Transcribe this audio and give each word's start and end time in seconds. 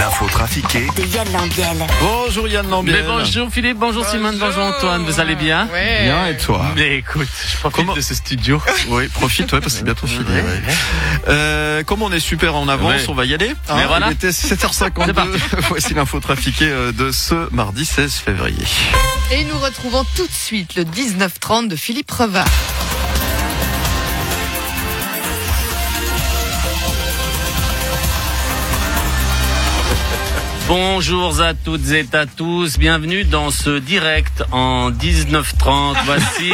L'info 0.00 0.26
trafiquée 0.28 0.86
De 0.96 1.02
Yann 1.14 1.30
Lambiel. 1.30 1.76
Bonjour 2.00 2.48
Yann 2.48 2.66
Lambiel. 2.70 3.02
Mais 3.02 3.06
bonjour 3.06 3.50
Philippe, 3.52 3.76
bonjour, 3.78 4.06
Simone, 4.06 4.34
bonjour 4.38 4.62
Antoine, 4.64 5.02
vous 5.04 5.20
allez 5.20 5.34
bien? 5.36 5.66
Bien 5.66 6.26
et 6.26 6.38
toi? 6.38 6.64
Mais 6.74 6.96
écoute, 6.96 7.28
je 7.52 7.56
profite 7.58 7.76
Comment- 7.76 7.92
de 7.94 8.00
ce 8.00 8.14
studio. 8.14 8.62
Oui, 8.88 9.08
profite, 9.08 9.52
ouais, 9.52 9.60
parce 9.60 9.74
que 9.74 9.78
c'est 9.80 9.84
bientôt 9.84 10.06
fini. 10.06 10.24
ouais. 10.24 10.62
Euh, 11.28 11.82
comme 11.82 12.00
on 12.00 12.10
est 12.12 12.18
super 12.20 12.56
en 12.56 12.66
avance, 12.68 12.92
Ouais. 13.02 13.04
on 13.08 13.14
va 13.14 13.26
y 13.26 13.34
aller. 13.34 13.50
hein. 13.68 13.74
Mais 13.76 13.84
voilà. 13.86 14.06
Il 14.08 14.12
était 14.14 14.30
7h52. 14.32 15.04
C'est 15.06 15.12
parti. 15.12 15.38
Voici 15.68 15.92
l'info 15.94 16.18
trafiquée 16.18 16.70
euh, 16.70 16.92
de 16.92 17.12
ce 17.12 17.52
mardi 17.54 17.84
16 17.84 18.14
février. 18.14 18.64
Et 19.32 19.44
nous 19.44 19.58
retrouvons 19.58 20.04
tout 20.16 20.26
de 20.26 20.32
suite 20.32 20.76
le 20.76 20.84
19-30 20.84 21.68
de 21.68 21.76
Philippe 21.76 22.10
Revard. 22.10 22.48
Bonjour 30.72 31.40
à 31.40 31.52
toutes 31.52 31.90
et 31.90 32.06
à 32.12 32.26
tous, 32.26 32.78
bienvenue 32.78 33.24
dans 33.24 33.50
ce 33.50 33.80
direct 33.80 34.44
en 34.52 34.92
1930. 34.92 35.96
Voici 36.04 36.52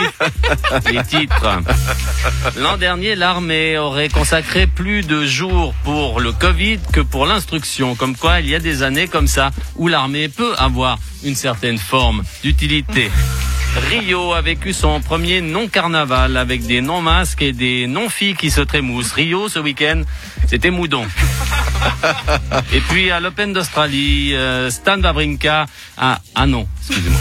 les 0.90 1.04
titres. 1.04 1.60
L'an 2.56 2.78
dernier, 2.78 3.14
l'armée 3.14 3.76
aurait 3.76 4.08
consacré 4.08 4.66
plus 4.66 5.02
de 5.02 5.26
jours 5.26 5.74
pour 5.84 6.20
le 6.20 6.32
Covid 6.32 6.78
que 6.94 7.02
pour 7.02 7.26
l'instruction. 7.26 7.94
Comme 7.94 8.16
quoi, 8.16 8.40
il 8.40 8.48
y 8.48 8.54
a 8.54 8.58
des 8.58 8.82
années 8.82 9.06
comme 9.06 9.28
ça 9.28 9.50
où 9.74 9.86
l'armée 9.86 10.30
peut 10.30 10.54
avoir 10.56 10.98
une 11.22 11.34
certaine 11.34 11.76
forme 11.76 12.22
d'utilité. 12.42 13.10
Rio 13.76 14.32
a 14.32 14.40
vécu 14.40 14.72
son 14.72 15.00
premier 15.00 15.40
non-carnaval 15.40 16.36
avec 16.36 16.66
des 16.66 16.80
non-masques 16.80 17.42
et 17.42 17.52
des 17.52 17.86
non-filles 17.86 18.34
qui 18.34 18.50
se 18.50 18.60
trémoussent. 18.60 19.12
Rio, 19.12 19.48
ce 19.48 19.58
week-end, 19.58 20.02
c'était 20.46 20.70
moudon. 20.70 21.06
Et 22.72 22.80
puis 22.80 23.10
à 23.10 23.20
l'Open 23.20 23.52
d'Australie, 23.52 24.34
euh, 24.34 24.70
Stan 24.70 25.00
Wawrinka 25.00 25.66
a... 25.98 26.20
Ah 26.34 26.46
non, 26.46 26.66
excusez-moi. 26.80 27.20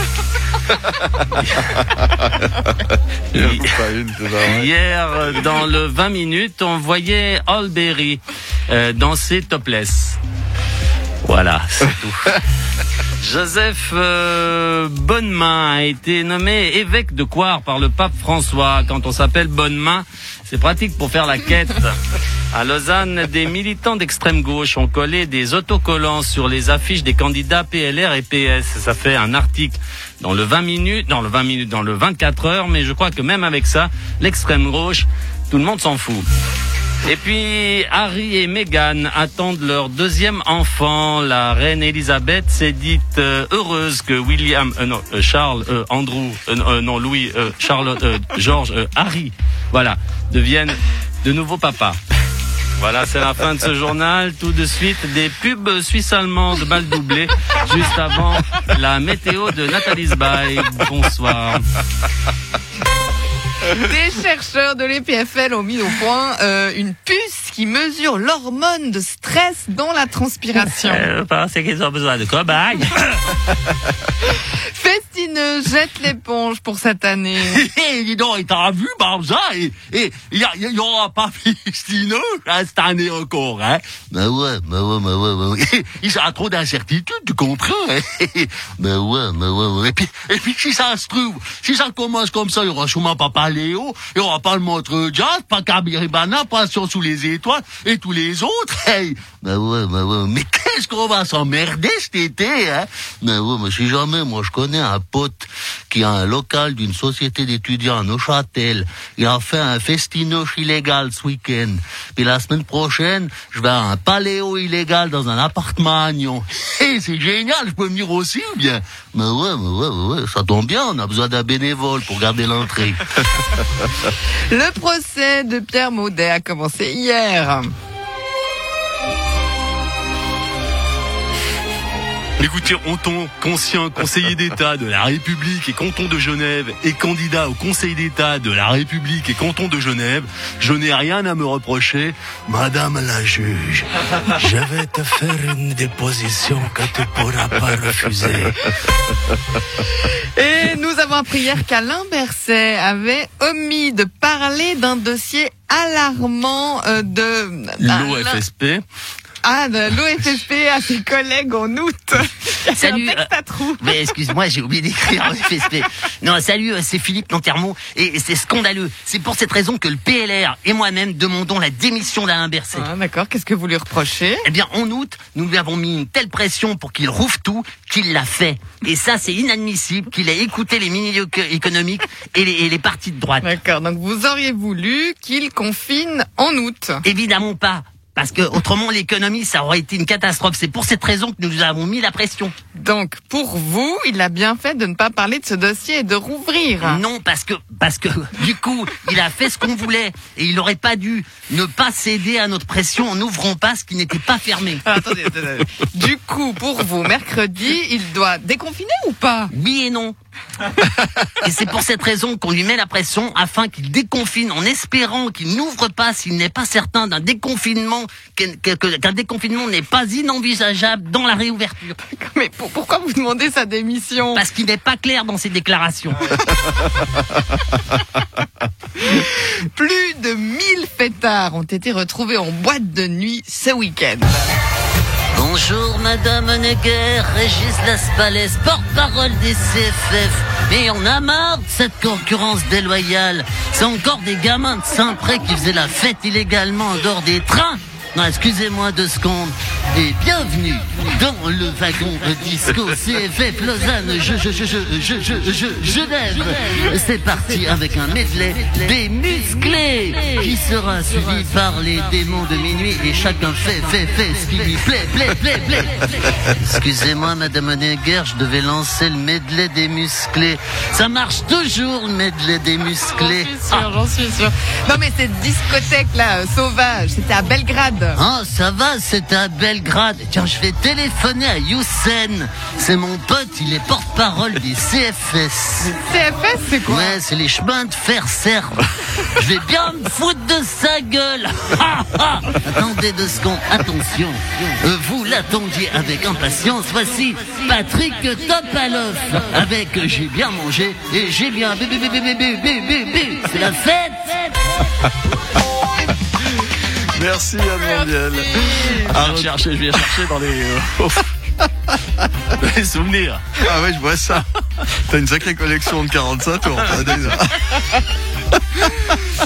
Hier, 4.64 5.34
dans 5.44 5.66
le 5.66 5.88
20 5.88 6.10
minutes, 6.10 6.62
on 6.62 6.78
voyait 6.78 7.40
Holberry 7.48 8.20
euh, 8.70 8.94
danser 8.94 9.44
topless. 9.44 10.18
Voilà, 11.28 11.62
c'est 11.70 11.86
tout. 12.02 12.32
Joseph 13.24 13.92
euh, 13.94 14.88
Bonnemain 14.90 15.78
a 15.78 15.84
été 15.84 16.24
nommé 16.24 16.72
évêque 16.76 17.16
de 17.16 17.24
Coire 17.24 17.62
par 17.64 17.80
le 17.80 17.90
pape 17.90 18.14
François. 18.18 18.84
Quand 18.88 19.08
on 19.08 19.12
s'appelle 19.12 19.48
Bonnemain, 19.48 20.06
c'est 20.44 20.60
pratique 20.60 20.96
pour 20.98 21.10
faire 21.10 21.26
la 21.26 21.40
quête. 21.40 21.74
À 22.54 22.64
Lausanne, 22.64 23.26
des 23.26 23.48
militants 23.48 23.96
d'extrême 23.96 24.44
gauche 24.44 24.78
ont 24.78 24.88
collé 24.88 25.26
des 25.26 25.56
autocollants 25.56 26.22
sur 26.22 26.48
les 26.48 26.70
affiches 26.70 27.04
des 27.04 27.16
candidats 27.16 27.64
PLR 27.64 28.14
et 28.14 28.22
PS. 28.22 28.66
Ça 28.80 28.94
fait 28.94 29.16
un 29.16 29.34
article 29.34 29.78
dans 30.22 30.34
le 30.34 30.44
20 30.44 30.62
minutes, 30.62 31.10
dans 31.10 31.22
le 31.22 31.28
20 31.28 31.44
minutes, 31.44 31.70
dans 31.70 31.82
le 31.82 31.94
24 31.94 32.46
heures, 32.46 32.68
mais 32.68 32.86
je 32.86 32.94
crois 32.94 33.12
que 33.12 33.22
même 33.22 33.44
avec 33.44 33.66
ça, 33.66 33.90
l'extrême 34.22 34.72
gauche, 34.72 35.08
tout 35.50 35.58
le 35.58 35.64
monde 35.64 35.82
s'en 35.82 35.98
fout. 35.98 36.24
Et 37.08 37.18
puis 37.18 37.86
Harry 37.92 38.38
et 38.38 38.48
Meghan 38.48 39.04
attendent 39.16 39.62
leur 39.62 39.90
deuxième 39.90 40.42
enfant. 40.48 41.22
La 41.22 41.54
reine 41.54 41.84
Elisabeth 41.84 42.50
s'est 42.50 42.72
dite 42.72 43.02
euh, 43.20 43.46
heureuse 43.52 44.02
que 44.02 44.18
William, 44.18 44.74
euh, 44.80 44.88
non, 44.88 45.02
euh, 45.14 45.22
Charles, 45.22 45.66
euh, 45.70 45.86
Andrew, 45.90 46.32
euh, 46.48 46.82
non 46.82 46.98
Louis, 46.98 47.32
euh, 47.36 47.52
George, 48.38 48.74
Harry, 48.96 49.32
voilà, 49.72 49.98
deviennent 50.32 50.74
de 51.24 51.32
nouveaux 51.32 51.58
papas. 51.58 51.94
Voilà, 52.80 53.06
c'est 53.06 53.20
la 53.20 53.36
fin 53.36 53.54
de 53.54 53.60
ce 53.62 53.76
journal. 53.76 54.34
Tout 54.34 54.52
de 54.52 54.66
suite, 54.66 54.98
des 55.14 55.30
pubs 55.30 55.82
suisses-allemandes 55.82 56.68
mal 56.68 56.86
doublées, 56.90 57.28
juste 57.74 58.00
avant 58.00 58.36
la 58.80 59.00
météo 59.00 59.52
de 59.52 59.68
Nathalie 59.68 60.08
Sbaï. 60.08 60.60
Bonsoir. 60.90 61.60
Des 63.90 64.22
chercheurs 64.22 64.76
de 64.76 64.84
l'EPFL 64.86 65.54
ont 65.54 65.64
mis 65.64 65.82
au 65.82 65.88
point 66.00 66.38
euh, 66.42 66.72
une 66.76 66.94
puce 66.94 67.52
qui 67.52 67.66
mesure 67.66 68.18
l'hormone 68.18 68.92
de 68.92 69.00
stress 69.00 69.66
dans 69.70 69.92
la 69.92 70.06
transpiration. 70.08 70.92
Euh, 70.94 71.26
parce 71.26 71.54
qu'ils 71.54 71.82
ont 71.84 71.92
besoin 71.92 72.18
de 72.18 72.26
cobayes. 72.26 72.78
Festineux 74.74 75.64
jette 75.68 76.00
l'éponge 76.04 76.62
pour 76.62 76.78
cette 76.78 77.06
année. 77.06 77.40
Hé, 77.92 78.04
dis 78.06 78.16
donc, 78.16 78.38
et 78.40 78.44
t'as 78.46 78.72
vu, 78.72 78.88
Barza, 79.00 79.40
et, 79.56 79.72
et, 79.94 80.12
il 80.32 80.40
y, 80.40 80.44
a- 80.44 80.56
y 80.56 80.78
aura 80.80 81.10
pas 81.12 81.32
Festineux, 81.32 82.18
hein, 82.46 82.60
cette 82.66 82.78
année 82.80 83.10
encore, 83.10 83.62
hein. 83.62 83.80
Bah 84.12 84.30
ouais, 84.30 84.60
bah 84.64 84.84
ouais, 84.84 85.00
bah 85.02 85.18
ouais, 85.18 85.36
bah 85.36 85.48
ouais. 85.50 85.84
Il 86.04 86.12
y 86.14 86.18
a 86.18 86.32
trop 86.32 86.50
d'incertitudes, 86.50 87.16
tu 87.26 87.34
comprends, 87.34 87.74
hein. 87.90 88.00
Bah 88.80 89.00
ouais, 89.00 89.30
bah 89.34 89.52
ouais, 89.52 89.68
ouais. 89.82 89.90
Et 89.90 89.94
puis, 89.94 90.08
et 90.30 90.38
puis, 90.38 90.56
si 90.58 90.74
ça 90.74 90.96
se 90.98 91.08
trouve, 91.08 91.34
si 91.64 91.76
ça 91.76 91.88
commence 91.96 92.30
comme 92.30 92.50
ça, 92.50 92.62
il 92.64 92.68
y 92.68 92.70
aura 92.70 92.88
sûrement 92.88 93.16
Papa 93.16 93.50
Il 93.56 94.18
y 94.18 94.20
aura 94.20 94.40
pas 94.40 94.56
le 94.56 94.62
montre 94.62 95.10
jazz, 95.14 95.42
pas 95.48 95.62
Kabiribana, 95.62 96.46
pas 96.46 96.68
Sion 96.68 96.88
sous 96.88 97.02
les 97.02 97.26
étoiles, 97.26 97.64
et 97.86 97.98
tous 97.98 98.12
les 98.12 98.44
autres, 98.44 98.88
hey. 98.88 99.16
Bah 99.42 99.58
ouais, 99.58 99.86
bah 99.88 100.04
ouais. 100.04 100.28
Mais 100.28 100.44
qu'est-ce 100.76 100.88
qu'on 100.88 101.08
va 101.08 101.24
s'emmerder 101.26 101.90
cet 102.00 102.16
été, 102.16 102.70
hein? 102.70 102.86
Bah 103.22 103.40
ouais, 103.40 103.58
mais 103.62 103.72
si 103.72 103.88
jamais, 103.88 104.24
moi, 104.24 104.42
je 104.44 104.52
connais 104.52 104.80
un 104.80 105.00
pote 105.00 105.48
qui 105.90 106.04
a 106.04 106.10
un 106.10 106.26
local 106.26 106.76
d'une 106.76 106.94
société 106.94 107.46
d'étudiants 107.46 108.00
à 108.00 108.04
Neuchâtel. 108.04 108.86
Il 109.18 109.26
a 109.26 109.40
fait 109.40 109.60
un 109.60 109.80
festinoche 109.80 110.56
illégal 110.58 111.12
ce 111.14 111.26
week-end. 111.28 111.74
Puis 112.16 112.26
la 112.26 112.40
semaine 112.40 112.64
prochaine, 112.64 113.30
je 113.52 113.62
vais 113.62 113.70
à 113.70 113.80
un 113.80 113.98
paléo 113.98 114.58
illégal 114.58 115.10
dans 115.10 115.30
un 115.30 115.38
appartement 115.38 116.04
à 116.04 116.12
Nyon. 116.12 116.44
Hé, 116.82 117.00
c'est 117.00 117.20
génial, 117.20 117.68
je 117.68 117.72
peux 117.72 117.88
venir 117.88 118.12
aussi 118.12 118.42
ou 118.54 118.58
bien? 118.58 118.82
Mais 119.14 119.24
ouais, 119.24 119.56
mais 119.58 119.70
ouais, 119.70 119.90
mais 119.92 120.22
ouais, 120.22 120.28
ça 120.34 120.44
tombe 120.44 120.66
bien, 120.66 120.84
on 120.92 121.00
a 121.00 121.08
besoin 121.08 121.30
d'un 121.30 121.44
bénévole 121.44 122.02
pour 122.02 122.20
garder 122.20 122.46
l'entrée. 122.46 122.94
Le 124.52 124.72
procès 124.80 125.46
de 125.46 125.60
Pierre 125.60 125.92
Maudet 125.92 126.30
a 126.30 126.40
commencé 126.42 126.92
hier. 126.92 127.62
Écoutez, 132.46 132.76
Anton, 132.86 133.28
conscient 133.42 133.90
conseiller 133.90 134.36
d'État 134.36 134.78
de 134.78 134.86
la 134.86 135.06
République 135.06 135.68
et 135.68 135.74
canton 135.74 136.08
de 136.08 136.20
Genève 136.20 136.72
et 136.84 136.94
candidat 136.94 137.50
au 137.50 137.56
Conseil 137.56 137.96
d'État 137.96 138.38
de 138.38 138.52
la 138.52 138.68
République 138.68 139.28
et 139.32 139.34
canton 139.34 139.68
de 139.68 139.80
Genève, 139.80 140.24
je 140.60 140.74
n'ai 140.74 140.94
rien 140.94 141.26
à 141.26 141.34
me 141.34 141.44
reprocher. 141.44 142.14
Madame 142.48 143.04
la 143.04 143.24
juge, 143.24 143.84
je 144.38 144.58
vais 144.58 144.86
te 144.86 145.02
faire 145.02 145.56
une 145.58 145.74
déposition 145.74 146.62
que 146.76 146.84
tu 146.84 147.02
pourras 147.16 147.48
pas 147.48 147.78
refuser. 147.78 148.54
Et 150.38 150.76
nous 150.78 151.00
avons 151.00 151.16
appris 151.16 151.40
hier 151.40 151.66
qu'Alain 151.66 152.04
Berset 152.12 152.76
avait 152.76 153.28
omis 153.40 153.92
de 153.92 154.04
parler 154.04 154.76
d'un 154.76 154.98
dossier 154.98 155.50
alarmant 155.68 156.86
euh, 156.86 157.02
de 157.02 157.66
L'OFSP. 157.80 158.84
Ah, 159.48 159.70
de 159.70 159.78
l'OFSP 159.96 160.54
à 160.76 160.82
ses 160.82 161.04
collègues 161.04 161.54
en 161.54 161.70
août. 161.78 161.94
Salut, 162.76 163.08
Un 163.10 163.14
texte 163.14 163.28
à 163.34 163.44
trous. 163.44 163.78
Mais 163.84 164.02
excuse-moi, 164.02 164.48
j'ai 164.48 164.64
oublié 164.64 164.82
d'écrire 164.82 165.24
en 165.24 165.36
FSP. 165.36 165.84
Non, 166.24 166.40
salut, 166.42 166.74
euh, 166.74 166.80
c'est 166.82 166.98
Philippe 166.98 167.32
Lantermont 167.32 167.76
et 167.96 168.18
c'est 168.20 168.36
scandaleux. 168.36 168.90
C'est 169.06 169.20
pour 169.20 169.36
cette 169.36 169.52
raison 169.52 169.78
que 169.78 169.88
le 169.88 169.98
PLR 169.98 170.58
et 170.66 170.74
moi-même 170.74 171.14
demandons 171.14 171.60
la 171.60 171.70
démission 171.70 172.26
d'Alain 172.26 172.50
Berset. 172.50 172.80
Ah, 172.84 172.96
D'accord, 172.96 173.30
qu'est-ce 173.30 173.46
que 173.46 173.54
vous 173.54 173.68
lui 173.68 173.76
reprochez? 173.76 174.36
Eh 174.48 174.50
bien, 174.50 174.68
en 174.74 174.90
août, 174.90 175.16
nous 175.36 175.48
lui 175.48 175.58
avons 175.58 175.76
mis 175.76 175.94
une 175.94 176.08
telle 176.08 176.30
pression 176.30 176.76
pour 176.76 176.92
qu'il 176.92 177.08
rouvre 177.08 177.40
tout 177.44 177.64
qu'il 177.92 178.14
l'a 178.14 178.26
fait. 178.26 178.58
Et 178.88 178.96
ça, 178.96 179.20
c'est 179.20 179.34
inadmissible 179.34 180.10
qu'il 180.10 180.28
ait 180.28 180.40
écouté 180.40 180.80
les 180.80 180.90
milieux 180.90 181.28
économiques 181.52 182.02
et 182.34 182.46
les, 182.46 182.52
et 182.52 182.70
les 182.70 182.80
partis 182.80 183.12
de 183.12 183.20
droite. 183.20 183.44
D'accord, 183.44 183.82
donc 183.82 184.00
vous 184.00 184.26
auriez 184.26 184.54
voulu 184.54 185.14
qu'il 185.22 185.52
confine 185.52 186.26
en 186.38 186.52
août. 186.56 186.90
Évidemment 187.06 187.54
pas. 187.54 187.84
Parce 188.16 188.32
que 188.32 188.42
autrement, 188.42 188.90
l'économie, 188.90 189.44
ça 189.44 189.64
aurait 189.66 189.80
été 189.80 189.98
une 189.98 190.06
catastrophe. 190.06 190.56
C'est 190.58 190.70
pour 190.70 190.86
cette 190.86 191.04
raison 191.04 191.34
que 191.34 191.46
nous 191.46 191.62
avons 191.62 191.86
mis 191.86 192.00
la 192.00 192.12
pression. 192.12 192.50
Donc, 192.74 193.16
pour 193.28 193.58
vous, 193.58 193.98
il 194.08 194.20
a 194.22 194.30
bien 194.30 194.56
fait 194.56 194.74
de 194.76 194.86
ne 194.86 194.96
pas 194.96 195.10
parler 195.10 195.40
de 195.40 195.46
ce 195.46 195.54
dossier 195.54 196.00
et 196.00 196.04
de 196.04 196.16
rouvrir. 196.16 196.98
Non, 197.00 197.20
parce 197.20 197.44
que, 197.44 197.54
parce 197.78 197.98
que, 197.98 198.08
du 198.46 198.56
coup, 198.56 198.86
il 199.12 199.20
a 199.20 199.30
fait 199.30 199.50
ce 199.50 199.58
qu'on 199.58 199.76
voulait. 199.76 200.14
Et 200.38 200.46
il 200.46 200.56
n'aurait 200.56 200.76
pas 200.76 200.96
dû 200.96 201.26
ne 201.52 201.66
pas 201.66 201.92
céder 201.92 202.40
à 202.40 202.48
notre 202.48 202.66
pression 202.66 203.10
en 203.10 203.16
n'ouvrant 203.16 203.56
pas 203.56 203.76
ce 203.76 203.84
qui 203.84 203.96
n'était 203.96 204.20
pas 204.20 204.40
fermé. 204.40 204.80
Ah, 204.86 204.94
attendez, 204.94 205.26
attendez. 205.26 205.64
Du 205.94 206.18
coup, 206.18 206.54
pour 206.54 206.82
vous, 206.84 207.04
mercredi, 207.04 207.82
il 207.90 208.14
doit 208.14 208.38
déconfiner 208.38 208.88
ou 209.08 209.12
pas? 209.12 209.50
Oui 209.54 209.84
et 209.86 209.90
non. 209.90 210.16
Et 211.46 211.52
c'est 211.52 211.66
pour 211.66 211.82
cette 211.82 212.02
raison 212.02 212.38
qu'on 212.38 212.52
lui 212.52 212.64
met 212.64 212.76
la 212.76 212.86
pression 212.88 213.34
afin 213.36 213.68
qu'il 213.68 213.92
déconfine 213.92 214.52
en 214.52 214.64
espérant 214.64 215.28
qu'il 215.30 215.56
n'ouvre 215.56 215.88
pas 215.90 216.14
s'il 216.14 216.38
n'est 216.38 216.50
pas 216.50 216.66
certain 216.66 217.08
d'un 217.08 217.20
déconfinement, 217.20 218.04
qu'un 218.36 219.12
déconfinement 219.14 219.68
n'est 219.68 219.82
pas 219.82 220.06
inenvisageable 220.06 221.12
dans 221.12 221.26
la 221.28 221.36
réouverture. 221.36 221.96
Mais 222.36 222.50
pour- 222.50 222.70
pourquoi 222.72 223.00
vous 223.00 223.14
demandez 223.14 223.50
sa 223.52 223.66
démission? 223.66 224.34
Parce 224.36 224.52
qu'il 224.52 224.66
n'est 224.66 224.78
pas 224.78 224.98
clair 224.98 225.26
dans 225.26 225.38
ses 225.38 225.50
déclarations. 225.50 226.14
Plus 229.76 230.14
de 230.22 230.34
1000 230.34 230.60
fêtards 230.98 231.56
ont 231.56 231.64
été 231.64 231.92
retrouvés 231.92 232.38
en 232.38 232.52
boîte 232.52 232.92
de 232.92 233.08
nuit 233.08 233.44
ce 233.48 233.72
week-end. 233.72 234.18
Bonjour 235.38 236.00
Madame 236.00 236.48
Neger, 236.58 237.22
Régis 237.36 237.76
Laspalès, 237.86 238.58
porte-parole 238.64 239.32
des 239.42 239.54
CFF. 239.54 240.44
Mais 240.70 240.90
on 240.90 241.06
a 241.06 241.20
marre 241.20 241.58
de 241.58 241.64
cette 241.68 242.00
concurrence 242.02 242.66
déloyale. 242.70 243.46
C'est 243.74 243.86
encore 243.86 244.20
des 244.26 244.36
gamins 244.36 244.78
de 244.78 244.84
Saint-Pré 244.84 245.40
qui 245.40 245.56
faisaient 245.56 245.74
la 245.74 245.88
fête 245.88 246.18
illégalement 246.24 246.88
en 246.90 246.96
dehors 246.96 247.22
des 247.22 247.42
trains. 247.42 247.78
Non, 248.16 248.26
excusez-moi 248.26 248.92
deux 248.92 249.08
secondes. 249.08 249.50
Et 249.98 250.14
bienvenue 250.26 250.74
dans 251.22 251.50
le 251.50 251.70
wagon 251.80 252.12
disco 252.44 252.86
CFF 252.88 253.62
Lausanne, 253.62 254.12
je, 254.20 254.36
je, 254.36 254.52
je, 254.52 254.66
je, 254.66 254.78
je, 255.00 255.22
je, 255.22 255.52
je, 255.52 255.68
Genève. 255.90 256.44
C'est 256.98 257.20
parti 257.24 257.66
avec 257.66 257.96
un 257.96 258.08
medley 258.08 258.54
des 258.90 259.08
musclés 259.08 260.14
qui 260.44 260.58
sera 260.58 261.02
suivi 261.02 261.46
par 261.54 261.80
les 261.80 262.02
démons 262.12 262.44
de 262.44 262.56
minuit 262.58 262.98
et 263.06 263.14
chacun 263.14 263.54
fait, 263.54 263.82
fait, 263.88 264.06
fait 264.08 264.34
ce 264.36 264.48
qui 264.50 264.58
lui 264.58 264.76
plaît, 264.86 265.08
plaît, 265.14 265.36
plaît, 265.36 265.62
plaît. 265.66 265.86
Excusez-moi, 266.62 267.36
Madame 267.36 267.70
Honegger, 267.70 268.24
je 268.26 268.36
devais 268.36 268.62
lancer 268.62 269.10
le 269.10 269.16
medley 269.18 269.70
des 269.70 269.88
musclés. 269.88 270.58
Ça 270.92 271.08
marche 271.08 271.46
toujours, 271.48 272.08
le 272.08 272.14
medley 272.14 272.60
des 272.60 272.78
musclés. 272.78 273.46
J'en 273.46 273.56
suis 273.56 273.68
sûre, 273.70 273.92
j'en 273.94 274.08
suis 274.08 274.32
sûre. 274.32 274.52
Non 274.90 274.96
mais 275.00 275.12
cette 275.18 275.40
discothèque 275.40 276.08
là, 276.16 276.40
euh, 276.40 276.46
sauvage, 276.54 277.12
c'était 277.12 277.34
à 277.34 277.42
Belgrade. 277.42 278.16
Ah, 278.20 278.42
ça 278.46 278.72
va, 278.72 279.00
c'est 279.00 279.32
à 279.32 279.48
Belgrade. 279.48 279.75
Tiens, 280.32 280.46
je 280.46 280.60
vais 280.60 280.72
téléphoner 280.82 281.46
à 281.48 281.58
Youssef. 281.58 282.30
C'est 282.78 282.96
mon 282.96 283.18
pote, 283.28 283.48
il 283.62 283.74
est 283.74 283.84
porte-parole 283.88 284.54
des 284.54 284.74
CFS. 284.74 285.90
CFS, 286.12 286.60
c'est 286.70 286.80
quoi 286.84 286.96
Ouais, 286.96 287.18
c'est 287.20 287.36
les 287.36 287.48
chemins 287.48 287.86
de 287.86 287.94
fer 287.94 288.28
serbe. 288.28 288.82
Je 289.42 289.48
vais 289.48 289.60
bien 289.68 289.92
me 289.94 290.10
foutre 290.10 290.40
de 290.48 290.64
sa 290.64 291.02
gueule. 291.02 291.48
Attendez 292.76 293.12
deux 293.14 293.28
secondes, 293.28 293.60
attention. 293.72 294.30
Euh, 294.86 294.98
Vous 295.10 295.24
l'attendiez 295.24 295.90
avec 295.94 296.26
impatience. 296.26 296.86
Voici 296.92 297.36
Patrick 297.68 298.14
Topalov 298.22 299.16
avec 299.54 299.90
J'ai 300.08 300.28
bien 300.28 300.52
mangé 300.52 300.96
et 301.14 301.32
j'ai 301.32 301.52
bien. 301.52 301.76
C'est 303.52 303.60
la 303.60 303.72
fête. 303.72 304.12
Merci 307.26 307.58
Anne 307.58 307.98
Mondial. 307.98 308.34
Je 308.34 309.32
vais 309.32 309.42
chercher, 309.42 309.72
je 309.72 309.78
vais 309.78 309.92
chercher 309.92 310.28
dans 310.30 310.38
les, 310.38 310.62
euh, 310.62 311.08
les 312.76 312.84
souvenirs. 312.86 313.42
Ah 313.68 313.82
ouais, 313.82 313.94
je 313.96 314.00
vois 314.00 314.16
ça. 314.16 314.46
T'as 315.10 315.18
une 315.18 315.26
sacrée 315.26 315.56
collection 315.56 316.04
de 316.04 316.10
45 316.12 316.62
tours. 316.62 316.80
déjà. 317.04 317.36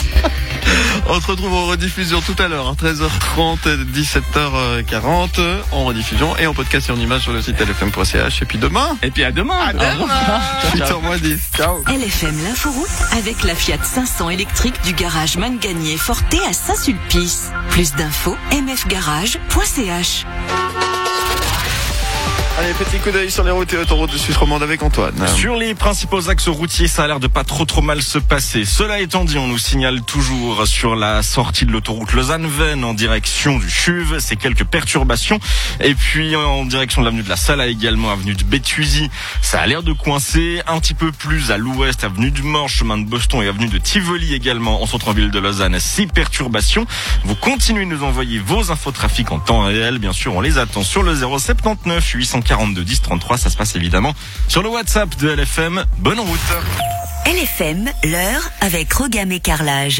On 1.11 1.19
se 1.19 1.25
retrouve 1.25 1.51
en 1.53 1.65
rediffusion 1.65 2.21
tout 2.21 2.35
à 2.37 2.47
l'heure, 2.47 2.67
hein, 2.67 2.75
13h30, 2.79 3.57
17h40, 3.91 5.39
en 5.71 5.85
rediffusion 5.85 6.37
et 6.37 6.45
en 6.45 6.53
podcast 6.53 6.89
et 6.89 6.91
en 6.91 6.97
image 6.99 7.23
sur 7.23 7.33
le 7.33 7.41
site 7.41 7.59
lfm.ch. 7.59 8.41
Et 8.41 8.45
puis 8.45 8.59
demain, 8.59 8.95
Et 9.01 9.09
puis 9.09 9.23
à 9.23 9.31
demain. 9.31 9.57
À 9.57 9.73
demain. 9.73 10.07
8h 10.75 11.01
moins 11.01 11.17
10. 11.17 11.39
Ciao. 11.55 11.83
LFM 11.87 12.43
l'inforoute 12.43 12.87
avec 13.13 13.43
la 13.43 13.55
Fiat 13.55 13.83
500 13.83 14.29
électrique 14.29 14.79
du 14.83 14.93
garage 14.93 15.37
Mangagné 15.37 15.97
Forté 15.97 16.37
à 16.47 16.53
Saint-Sulpice. 16.53 17.51
Plus 17.71 17.93
d'infos, 17.93 18.37
mfgarage.ch. 18.51 20.25
Allez, 22.59 22.73
petit 22.73 22.97
coup 22.99 23.09
d'œil 23.11 23.31
sur 23.31 23.45
les 23.45 23.51
routes 23.51 23.71
et 23.71 23.77
autoroutes 23.77 24.11
de 24.11 24.17
Suisse 24.17 24.35
romande 24.35 24.61
avec 24.61 24.83
Antoine. 24.83 25.15
Sur 25.29 25.55
les 25.55 25.73
principaux 25.75 26.29
axes 26.29 26.49
routiers, 26.49 26.89
ça 26.89 27.05
a 27.05 27.07
l'air 27.07 27.21
de 27.21 27.27
pas 27.27 27.45
trop 27.45 27.63
trop 27.63 27.81
mal 27.81 28.01
se 28.01 28.19
passer. 28.19 28.65
Cela 28.65 28.99
étant 28.99 29.23
dit, 29.23 29.37
on 29.37 29.47
nous 29.47 29.57
signale 29.57 30.01
toujours 30.01 30.67
sur 30.67 30.97
la 30.97 31.23
sortie 31.23 31.65
de 31.65 31.71
l'autoroute 31.71 32.11
Lausanne-Vennes 32.11 32.83
en 32.83 32.93
direction 32.93 33.59
du 33.59 33.69
Chuve, 33.69 34.19
c'est 34.19 34.35
quelques 34.35 34.65
perturbations. 34.65 35.39
Et 35.79 35.95
puis 35.95 36.35
en 36.35 36.65
direction 36.65 37.01
de 37.01 37.05
l'avenue 37.05 37.23
de 37.23 37.29
la 37.29 37.37
Salle, 37.37 37.61
également 37.61 38.11
avenue 38.11 38.33
de 38.33 38.43
Béthusie, 38.43 39.09
ça 39.41 39.61
a 39.61 39.65
l'air 39.65 39.81
de 39.81 39.93
coincer. 39.93 40.61
Un 40.67 40.81
petit 40.81 40.95
peu 40.95 41.13
plus 41.13 41.51
à 41.51 41.57
l'ouest, 41.57 42.03
avenue 42.03 42.29
du 42.29 42.43
Mans, 42.43 42.67
chemin 42.67 42.97
de 42.97 43.05
Boston 43.05 43.41
et 43.41 43.47
avenue 43.47 43.69
de 43.69 43.77
Tivoli 43.77 44.33
également 44.33 44.83
en 44.83 44.85
centre-ville 44.85 45.31
de 45.31 45.39
Lausanne, 45.39 45.79
six 45.79 46.07
perturbations. 46.07 46.85
Vous 47.23 47.35
continuez 47.35 47.85
de 47.85 47.91
nous 47.91 48.03
envoyer 48.03 48.37
vos 48.37 48.69
infos 48.69 48.91
trafic 48.91 49.31
en 49.31 49.39
temps 49.39 49.61
réel, 49.61 49.99
bien 49.99 50.11
sûr, 50.11 50.35
on 50.35 50.41
les 50.41 50.57
attend 50.57 50.83
sur 50.83 51.03
le 51.03 51.15
079 51.15 52.03
842 52.49 52.83
10 52.83 53.01
33. 53.01 53.37
Ça 53.37 53.49
se 53.49 53.57
passe 53.57 53.75
évidemment 53.75 54.13
sur 54.47 54.63
le 54.63 54.69
WhatsApp 54.69 55.15
de 55.17 55.29
LFM. 55.29 55.85
Bonne 55.99 56.19
route. 56.19 56.39
LFM, 57.25 57.89
l'heure 58.05 58.49
avec 58.61 58.91
Rogam 58.91 59.31
et 59.31 59.39
Carrelage. 59.39 59.97